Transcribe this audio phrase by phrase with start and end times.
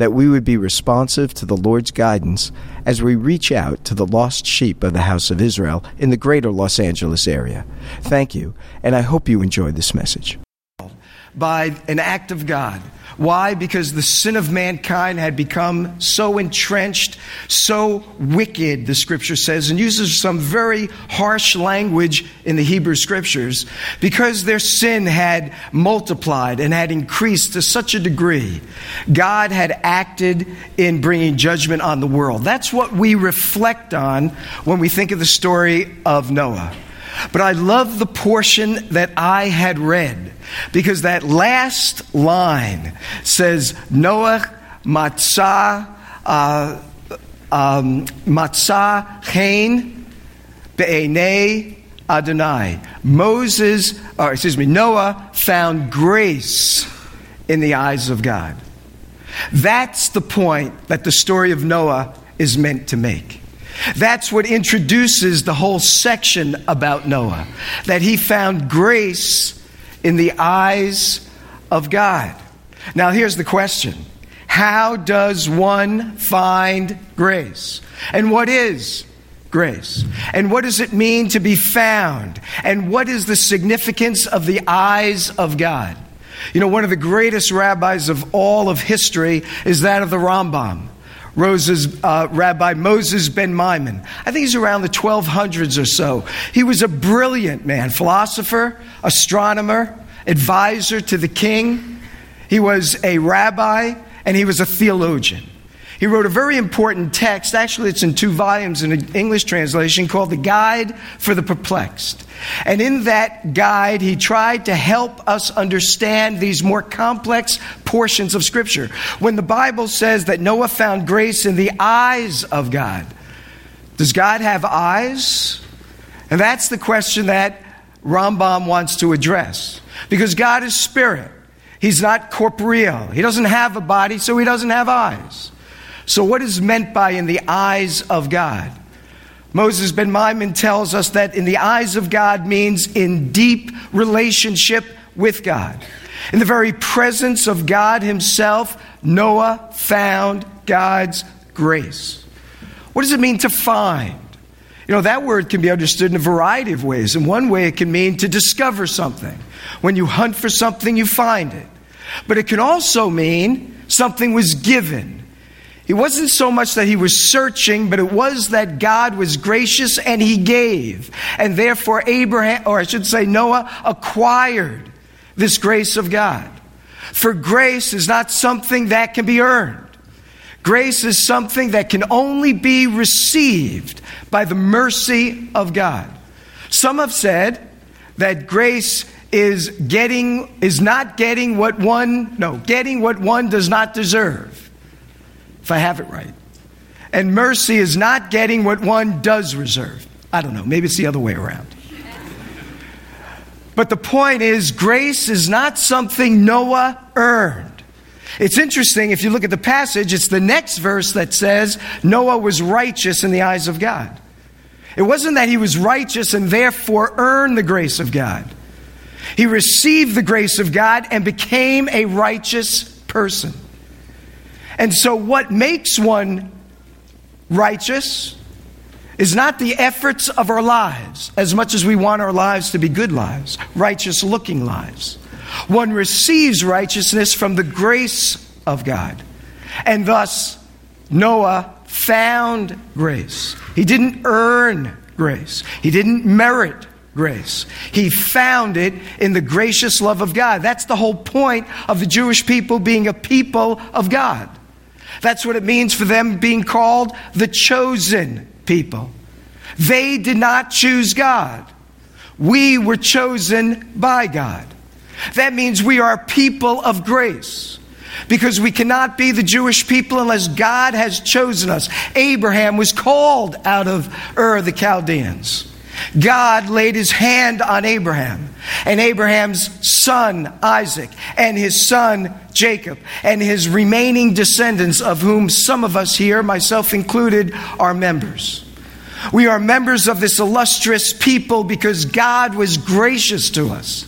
[0.00, 2.50] that we would be responsive to the Lord's guidance
[2.86, 6.16] as we reach out to the lost sheep of the house of Israel in the
[6.16, 7.66] greater Los Angeles area.
[8.00, 10.38] Thank you, and I hope you enjoy this message
[11.34, 12.80] by an act of God.
[13.16, 13.54] Why?
[13.54, 19.78] Because the sin of mankind had become so entrenched, so wicked, the scripture says, and
[19.78, 23.66] uses some very harsh language in the Hebrew scriptures,
[24.00, 28.60] because their sin had multiplied and had increased to such a degree.
[29.12, 32.42] God had acted in bringing judgment on the world.
[32.42, 34.30] That's what we reflect on
[34.64, 36.74] when we think of the story of Noah.
[37.32, 40.32] But I love the portion that I had read
[40.72, 44.42] because that last line says, Noah
[44.84, 45.94] matzah,
[46.24, 46.82] uh,
[47.52, 50.06] um, matzah chain
[50.76, 51.76] be'enei
[52.08, 52.80] Adonai.
[53.04, 56.86] Moses, or excuse me, Noah found grace
[57.48, 58.56] in the eyes of God.
[59.52, 63.39] That's the point that the story of Noah is meant to make.
[63.96, 67.46] That's what introduces the whole section about Noah,
[67.86, 69.60] that he found grace
[70.02, 71.28] in the eyes
[71.70, 72.34] of God.
[72.94, 73.94] Now, here's the question
[74.46, 77.80] How does one find grace?
[78.12, 79.04] And what is
[79.50, 80.04] grace?
[80.32, 82.40] And what does it mean to be found?
[82.62, 85.96] And what is the significance of the eyes of God?
[86.54, 90.16] You know, one of the greatest rabbis of all of history is that of the
[90.16, 90.88] Rambam.
[91.40, 94.02] Rose's, uh, Rabbi Moses ben Maimon.
[94.26, 96.24] I think he's around the 1200s or so.
[96.52, 102.00] He was a brilliant man, philosopher, astronomer, advisor to the king.
[102.48, 105.44] He was a rabbi, and he was a theologian.
[106.00, 107.54] He wrote a very important text.
[107.54, 112.26] Actually, it's in two volumes in an English translation called The Guide for the Perplexed.
[112.64, 118.42] And in that guide, he tried to help us understand these more complex portions of
[118.42, 118.88] Scripture.
[119.18, 123.06] When the Bible says that Noah found grace in the eyes of God,
[123.98, 125.60] does God have eyes?
[126.30, 127.62] And that's the question that
[128.02, 129.82] Rambam wants to address.
[130.08, 131.30] Because God is spirit,
[131.78, 133.08] He's not corporeal.
[133.08, 135.52] He doesn't have a body, so He doesn't have eyes.
[136.10, 138.72] So, what is meant by in the eyes of God?
[139.52, 144.84] Moses ben Maimon tells us that in the eyes of God means in deep relationship
[145.14, 145.80] with God.
[146.32, 151.22] In the very presence of God Himself, Noah found God's
[151.54, 152.24] grace.
[152.92, 154.18] What does it mean to find?
[154.88, 157.14] You know, that word can be understood in a variety of ways.
[157.14, 159.38] In one way, it can mean to discover something.
[159.80, 161.68] When you hunt for something, you find it.
[162.26, 165.19] But it can also mean something was given
[165.90, 169.98] it wasn't so much that he was searching, but it was that God was gracious
[169.98, 171.10] and he gave.
[171.36, 174.88] And therefore, Abraham, or I should say, Noah, acquired
[175.34, 176.48] this grace of God.
[177.12, 179.84] For grace is not something that can be earned.
[180.62, 184.00] Grace is something that can only be received
[184.30, 186.08] by the mercy of God.
[186.68, 187.68] Some have said
[188.16, 193.92] that grace is getting is not getting what one no, getting what one does not
[193.92, 194.69] deserve
[195.62, 196.34] if I have it right.
[197.12, 200.06] And mercy is not getting what one does reserve.
[200.32, 201.66] I don't know, maybe it's the other way around.
[203.74, 207.82] But the point is, grace is not something Noah earned.
[208.38, 212.38] It's interesting, if you look at the passage, it's the next verse that says Noah
[212.38, 214.20] was righteous in the eyes of God.
[214.96, 218.44] It wasn't that he was righteous and therefore earned the grace of God.
[219.36, 223.52] He received the grace of God and became a righteous person.
[224.80, 226.50] And so, what makes one
[227.50, 228.34] righteous
[229.18, 232.78] is not the efforts of our lives, as much as we want our lives to
[232.78, 235.16] be good lives, righteous looking lives.
[235.68, 239.22] One receives righteousness from the grace of God.
[239.84, 240.56] And thus,
[241.10, 243.56] Noah found grace.
[243.76, 247.66] He didn't earn grace, he didn't merit grace.
[247.92, 250.62] He found it in the gracious love of God.
[250.62, 254.48] That's the whole point of the Jewish people being a people of God.
[255.20, 259.10] That's what it means for them being called the chosen people.
[259.78, 261.66] They did not choose God.
[262.38, 264.66] We were chosen by God.
[265.34, 267.78] That means we are people of grace
[268.28, 271.88] because we cannot be the Jewish people unless God has chosen us.
[272.16, 275.69] Abraham was called out of Ur the Chaldeans.
[276.18, 278.54] God laid his hand on Abraham
[278.84, 285.84] and Abraham's son Isaac and his son Jacob and his remaining descendants, of whom some
[285.84, 288.64] of us here, myself included, are members.
[289.32, 294.06] We are members of this illustrious people because God was gracious to us.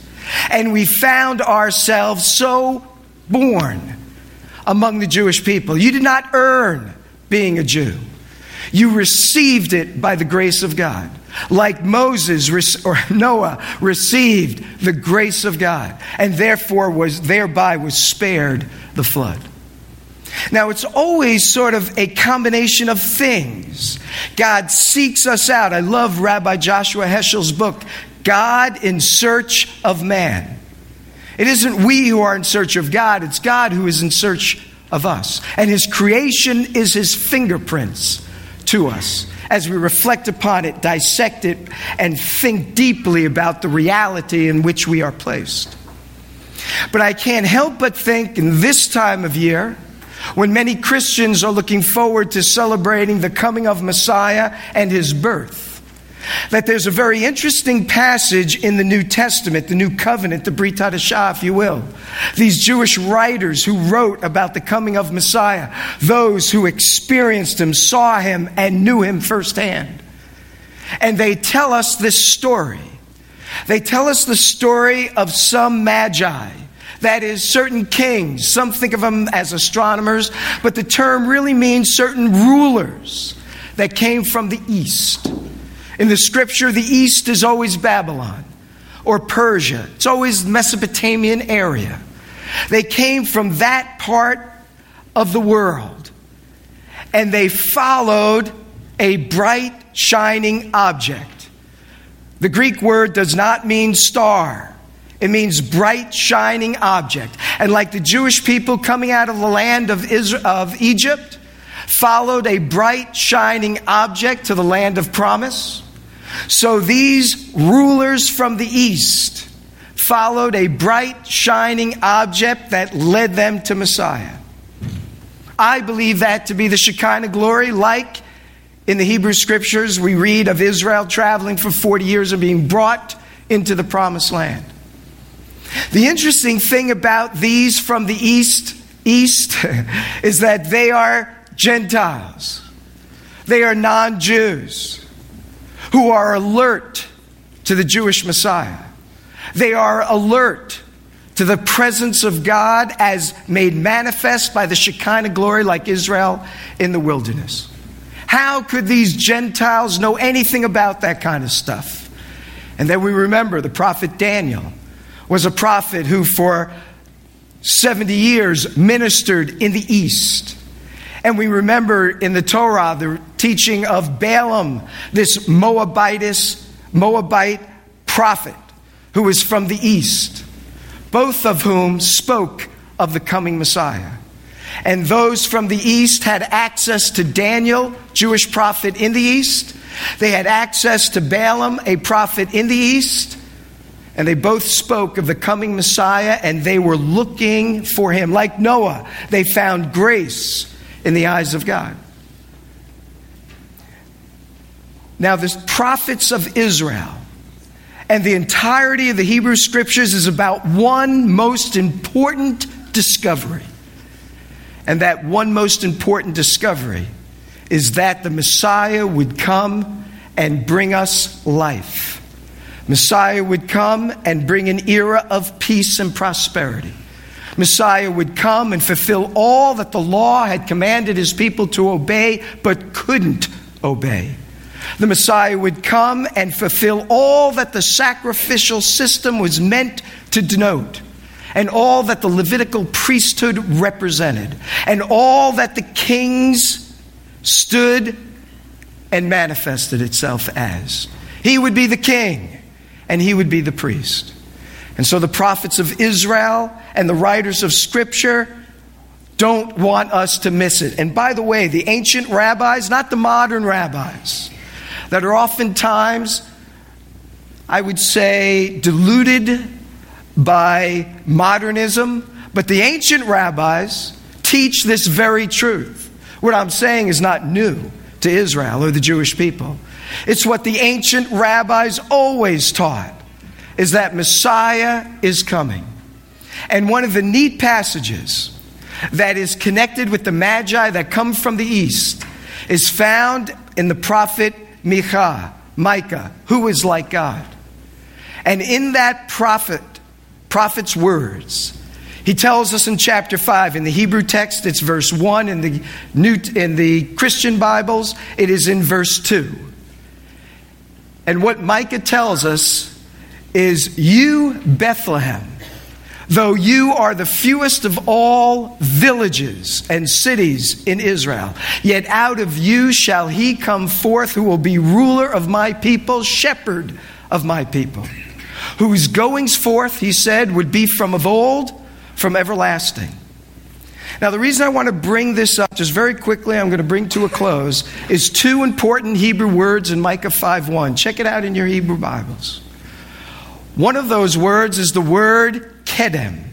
[0.50, 2.86] And we found ourselves so
[3.28, 3.96] born
[4.66, 5.76] among the Jewish people.
[5.76, 6.94] You did not earn
[7.28, 7.98] being a Jew,
[8.72, 11.10] you received it by the grace of God.
[11.50, 18.68] Like Moses or Noah received the grace of God and therefore was thereby was spared
[18.94, 19.40] the flood.
[20.50, 23.98] Now, it's always sort of a combination of things.
[24.36, 25.72] God seeks us out.
[25.72, 27.82] I love Rabbi Joshua Heschel's book,
[28.24, 30.58] God in Search of Man.
[31.38, 34.66] It isn't we who are in search of God, it's God who is in search
[34.90, 35.40] of us.
[35.56, 38.26] And His creation is His fingerprints
[38.72, 41.58] to us as we reflect upon it, dissect it,
[41.98, 45.76] and think deeply about the reality in which we are placed.
[46.90, 49.76] But I can't help but think in this time of year,
[50.34, 55.71] when many Christians are looking forward to celebrating the coming of Messiah and his birth,
[56.50, 60.76] that there's a very interesting passage in the New Testament, the New Covenant, the Brit
[60.76, 61.82] Hadashah, if you will.
[62.36, 68.20] These Jewish writers who wrote about the coming of Messiah, those who experienced him, saw
[68.20, 70.02] him, and knew him firsthand.
[71.00, 72.80] And they tell us this story.
[73.66, 76.50] They tell us the story of some magi.
[77.00, 78.48] That is, certain kings.
[78.48, 80.30] Some think of them as astronomers,
[80.62, 83.34] but the term really means certain rulers
[83.76, 85.32] that came from the east.
[86.02, 88.44] In the scripture, the east is always Babylon
[89.04, 92.00] or Persia, it's always Mesopotamian area.
[92.70, 94.50] They came from that part
[95.14, 96.10] of the world
[97.12, 98.50] and they followed
[98.98, 101.48] a bright, shining object.
[102.40, 104.76] The Greek word does not mean star.
[105.20, 107.36] It means bright, shining object.
[107.60, 111.38] And like the Jewish people coming out of the land of, Israel, of Egypt,
[111.86, 115.84] followed a bright, shining object to the land of promise.
[116.48, 119.48] So these rulers from the east
[119.94, 124.36] followed a bright, shining object that led them to Messiah.
[125.58, 128.20] I believe that to be the Shekinah glory, like
[128.86, 133.14] in the Hebrew scriptures, we read of Israel traveling for 40 years and being brought
[133.48, 134.64] into the promised land.
[135.92, 139.56] The interesting thing about these from the east, east
[140.22, 142.60] is that they are Gentiles.
[143.46, 145.02] They are non Jews
[145.92, 147.06] who are alert
[147.64, 148.78] to the Jewish Messiah.
[149.54, 150.80] They are alert
[151.36, 156.44] to the presence of God as made manifest by the Shekinah glory, like Israel
[156.78, 157.68] in the wilderness.
[158.26, 162.08] How could these Gentiles know anything about that kind of stuff?
[162.78, 164.72] And then we remember the prophet Daniel
[165.28, 166.72] was a prophet who, for
[167.60, 170.56] 70 years, ministered in the east.
[171.24, 174.82] And we remember in the Torah the teaching of Balaam,
[175.12, 177.60] this Moabitess, Moabite
[178.06, 178.54] prophet
[179.14, 180.44] who was from the east,
[181.10, 182.68] both of whom spoke
[183.00, 184.12] of the coming Messiah.
[184.84, 189.74] And those from the east had access to Daniel, Jewish prophet in the east.
[190.20, 193.36] They had access to Balaam, a prophet in the east.
[194.14, 198.30] And they both spoke of the coming Messiah and they were looking for him.
[198.30, 200.72] Like Noah, they found grace
[201.04, 201.96] in the eyes of God.
[205.22, 207.14] Now, the prophets of Israel
[208.08, 213.62] and the entirety of the Hebrew scriptures is about one most important discovery.
[214.84, 217.06] And that one most important discovery
[217.70, 222.20] is that the Messiah would come and bring us life.
[222.88, 226.94] Messiah would come and bring an era of peace and prosperity.
[227.56, 232.42] Messiah would come and fulfill all that the law had commanded his people to obey
[232.64, 233.46] but couldn't
[233.84, 234.34] obey.
[234.98, 241.02] The Messiah would come and fulfill all that the sacrificial system was meant to denote,
[241.54, 246.98] and all that the Levitical priesthood represented, and all that the kings
[247.42, 248.16] stood
[249.10, 251.08] and manifested itself as.
[251.42, 252.58] He would be the king.
[253.08, 254.32] and he would be the priest.
[254.96, 258.48] And so the prophets of Israel and the writers of Scripture
[259.36, 260.98] don't want us to miss it.
[260.98, 264.50] And by the way, the ancient rabbis, not the modern rabbis,
[265.12, 266.40] that are oftentimes,
[267.68, 269.62] I would say, deluded
[270.38, 276.08] by modernism, but the ancient rabbis teach this very truth.
[276.40, 277.90] What I'm saying is not new
[278.22, 279.76] to Israel or the Jewish people.
[280.26, 283.12] It's what the ancient rabbis always taught
[283.76, 285.84] is that Messiah is coming.
[286.70, 288.58] And one of the neat passages
[289.12, 292.24] that is connected with the Magi that come from the east
[292.70, 297.46] is found in the prophet Micah, Micah, who is like God.
[298.44, 299.82] And in that prophet,
[300.48, 301.78] prophet's words,
[302.24, 305.82] he tells us in chapter 5 in the Hebrew text it's verse 1 in the
[306.14, 309.52] New in the Christian Bibles it is in verse 2.
[311.26, 312.88] And what Micah tells us
[313.54, 315.51] is you Bethlehem
[316.34, 322.56] though you are the fewest of all villages and cities in Israel, yet out of
[322.56, 326.98] you shall he come forth who will be ruler of my people, shepherd
[327.30, 328.04] of my people,
[328.78, 331.70] whose goings forth, he said, would be from of old,
[332.14, 333.10] from everlasting.
[334.20, 336.84] Now, the reason I want to bring this up, just very quickly, I'm going to
[336.84, 340.96] bring to a close, is two important Hebrew words in Micah 5:1.
[340.96, 342.60] Check it out in your Hebrew Bibles.
[343.74, 346.44] One of those words is the word kedem,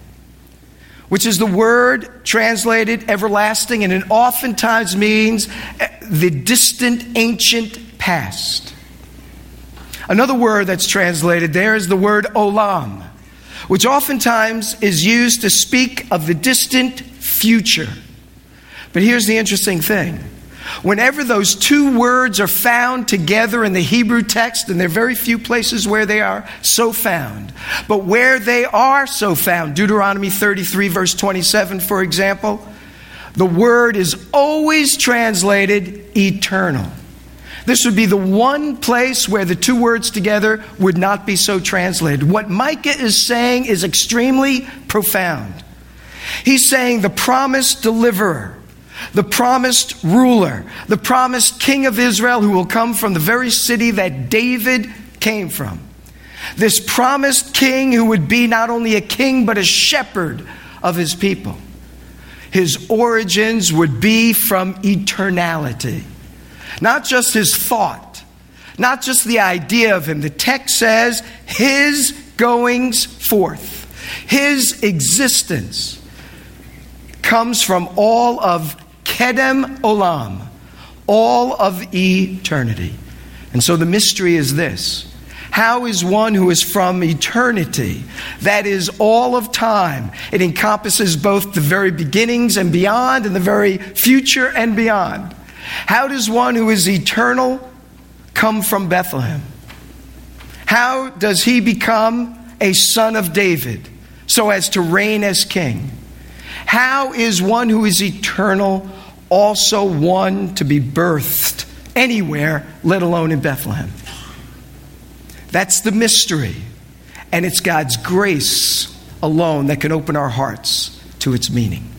[1.08, 5.48] which is the word translated everlasting, and it oftentimes means
[6.04, 8.74] the distant, ancient past.
[10.10, 13.04] Another word that's translated there is the word olam,
[13.68, 17.90] which oftentimes is used to speak of the distant future.
[18.92, 20.20] But here's the interesting thing
[20.82, 25.16] Whenever those two words are found together in the Hebrew text, and there are very
[25.16, 27.54] few places where they are so found,
[27.88, 32.66] but where they are so found, Deuteronomy 33, verse 27, for example,
[33.34, 36.92] the word is always translated eternal.
[37.66, 41.60] This would be the one place where the two words together would not be so
[41.60, 42.30] translated.
[42.30, 45.54] What Micah is saying is extremely profound.
[46.44, 48.59] He's saying the promised deliverer
[49.14, 53.92] the promised ruler, the promised king of Israel who will come from the very city
[53.92, 54.90] that David
[55.20, 55.80] came from.
[56.56, 60.48] This promised king who would be not only a king but a shepherd
[60.82, 61.58] of his people.
[62.52, 66.04] His origins would be from eternality,
[66.82, 68.24] not just his thought,
[68.78, 70.22] not just the idea of him.
[70.22, 73.86] The text says his goings forth,
[74.28, 76.02] his existence
[77.22, 78.76] comes from all of
[79.20, 80.48] Kedem Olam,
[81.06, 82.94] all of eternity.
[83.52, 85.14] And so the mystery is this
[85.52, 88.06] How is one who is from eternity,
[88.44, 93.42] that is all of time, it encompasses both the very beginnings and beyond, and the
[93.42, 95.36] very future and beyond.
[95.64, 97.70] How does one who is eternal
[98.34, 99.42] come from Bethlehem?
[100.66, 103.90] How does he become a son of David
[104.28, 105.92] so as to reign as king?
[106.66, 108.90] How is one who is eternal
[109.30, 113.92] also one to be birthed anywhere, let alone in Bethlehem.
[115.52, 116.56] That's the mystery.
[117.32, 121.90] And it's God's grace alone that can open our hearts to its meaning.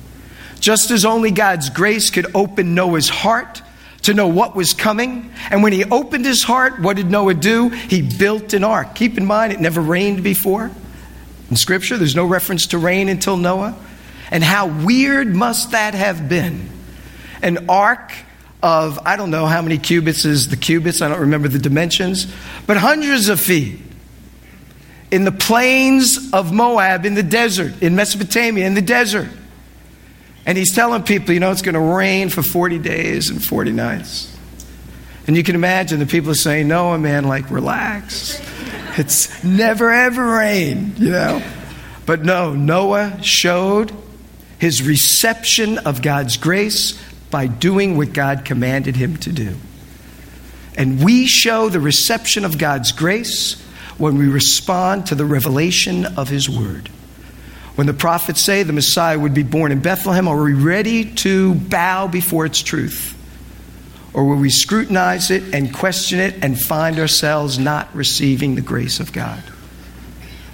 [0.58, 3.62] Just as only God's grace could open Noah's heart
[4.02, 5.32] to know what was coming.
[5.50, 7.68] And when he opened his heart, what did Noah do?
[7.68, 8.94] He built an ark.
[8.94, 10.70] Keep in mind, it never rained before.
[11.50, 13.76] In Scripture, there's no reference to rain until Noah.
[14.30, 16.68] And how weird must that have been
[17.42, 18.12] an ark
[18.62, 22.26] of, I don't know how many cubits is the cubits, I don't remember the dimensions,
[22.66, 23.80] but hundreds of feet
[25.10, 29.28] in the plains of Moab, in the desert, in Mesopotamia, in the desert.
[30.46, 33.72] And he's telling people, you know, it's going to rain for 40 days and 40
[33.72, 34.36] nights.
[35.26, 38.40] And you can imagine the people are saying, Noah, man, like, relax.
[38.98, 41.42] It's never ever rained, you know.
[42.06, 43.92] But no, Noah showed
[44.58, 49.56] his reception of God's grace by doing what God commanded him to do.
[50.76, 53.60] And we show the reception of God's grace
[53.98, 56.88] when we respond to the revelation of his word.
[57.74, 61.54] When the prophets say the Messiah would be born in Bethlehem, are we ready to
[61.54, 63.16] bow before its truth?
[64.12, 69.00] Or will we scrutinize it and question it and find ourselves not receiving the grace
[69.00, 69.42] of God?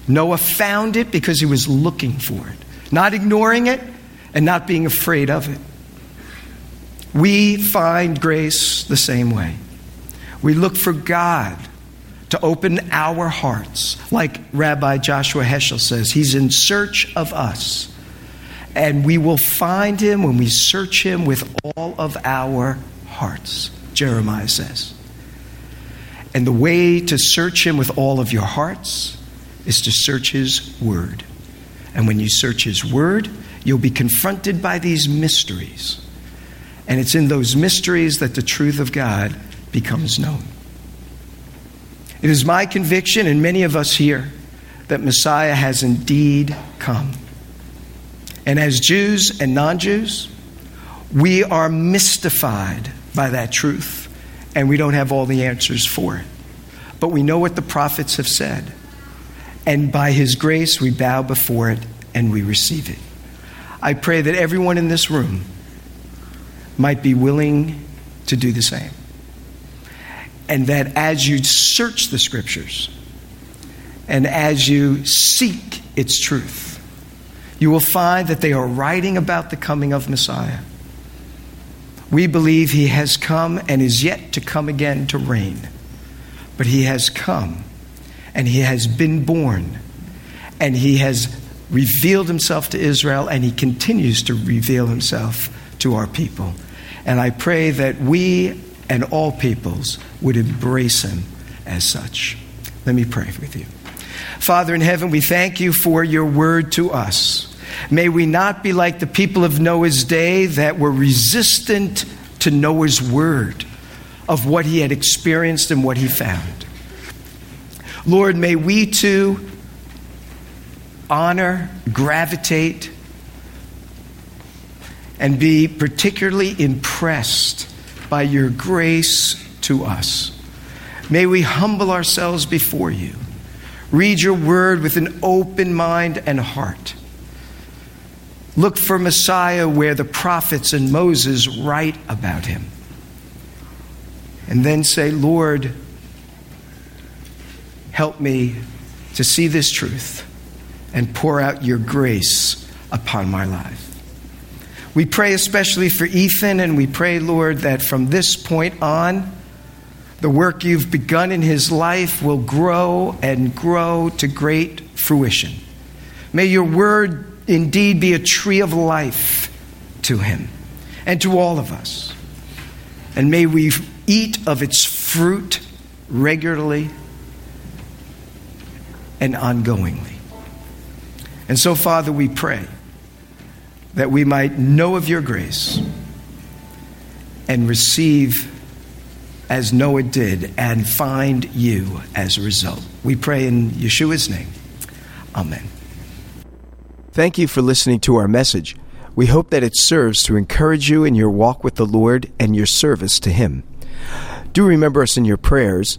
[0.09, 2.57] Noah found it because he was looking for it,
[2.93, 3.81] not ignoring it
[4.35, 5.59] and not being afraid of it.
[7.17, 9.57] We find grace the same way.
[10.43, 11.57] We look for God
[12.31, 13.97] to open our hearts.
[14.13, 17.93] Like Rabbi Joshua Heschel says, He's in search of us.
[18.75, 24.49] And we will find Him when we search Him with all of our hearts, Jeremiah
[24.49, 24.93] says.
[26.35, 29.17] And the way to search Him with all of your hearts
[29.65, 31.25] is to search His Word.
[31.95, 33.31] And when you search His Word,
[33.65, 36.06] you'll be confronted by these mysteries.
[36.89, 39.35] And it's in those mysteries that the truth of God
[39.73, 40.43] becomes known.
[42.23, 44.31] It is my conviction, and many of us here,
[44.89, 47.13] that Messiah has indeed come.
[48.47, 50.29] And as Jews and non Jews,
[51.13, 54.09] we are mystified by that truth,
[54.55, 56.27] and we don't have all the answers for it.
[57.01, 58.73] But we know what the prophets have said,
[59.67, 61.81] and by His grace, we bow before it
[62.15, 62.99] and we receive it.
[63.83, 65.43] I pray that everyone in this room
[66.79, 67.85] might be willing
[68.27, 68.91] to do the same.
[70.49, 72.89] And that as you search the scriptures
[74.09, 76.75] and as you seek its truth,
[77.59, 80.61] you will find that they are writing about the coming of Messiah.
[82.11, 85.69] We believe he has come and is yet to come again to reign.
[86.57, 87.65] But he has come
[88.35, 89.79] and he has been born
[90.61, 91.35] and he has
[91.71, 95.51] revealed himself to Israel and he continues to reveal himself
[95.87, 96.53] to our people.
[97.05, 101.23] And I pray that we and all peoples would embrace him
[101.65, 102.37] as such.
[102.85, 103.67] Let me pray with you.
[104.41, 107.57] Father in heaven, we thank you for your word to us.
[107.89, 112.05] May we not be like the people of Noah's day that were resistant
[112.41, 113.65] to Noah's word
[114.29, 116.67] of what he had experienced and what he found.
[118.05, 119.39] Lord, may we too
[121.09, 122.91] honor, gravitate,
[125.19, 127.69] and be particularly impressed
[128.09, 130.33] by your grace to us.
[131.09, 133.15] May we humble ourselves before you,
[133.91, 136.95] read your word with an open mind and heart.
[138.57, 142.65] Look for Messiah where the prophets and Moses write about him.
[144.49, 145.73] And then say, Lord,
[147.93, 148.57] help me
[149.15, 150.25] to see this truth
[150.95, 153.86] and pour out your grace upon my life.
[154.97, 159.31] We pray especially for Ethan, and we pray, Lord, that from this point on,
[160.23, 165.53] the work you've begun in his life will grow and grow to great fruition.
[166.33, 169.53] May your word indeed be a tree of life
[170.05, 170.49] to him
[171.05, 172.15] and to all of us.
[173.15, 173.73] And may we
[174.07, 175.61] eat of its fruit
[176.09, 176.89] regularly
[179.21, 180.15] and ongoingly.
[181.51, 182.67] And so, Father, we pray
[183.97, 185.81] that we might know of your grace
[187.49, 188.53] and receive
[189.49, 192.85] as Noah did and find you as a result.
[193.03, 194.49] We pray in Yeshua's name.
[195.35, 195.65] Amen.
[197.13, 198.77] Thank you for listening to our message.
[199.15, 202.55] We hope that it serves to encourage you in your walk with the Lord and
[202.55, 203.63] your service to Him.
[204.53, 205.99] Do remember us in your prayers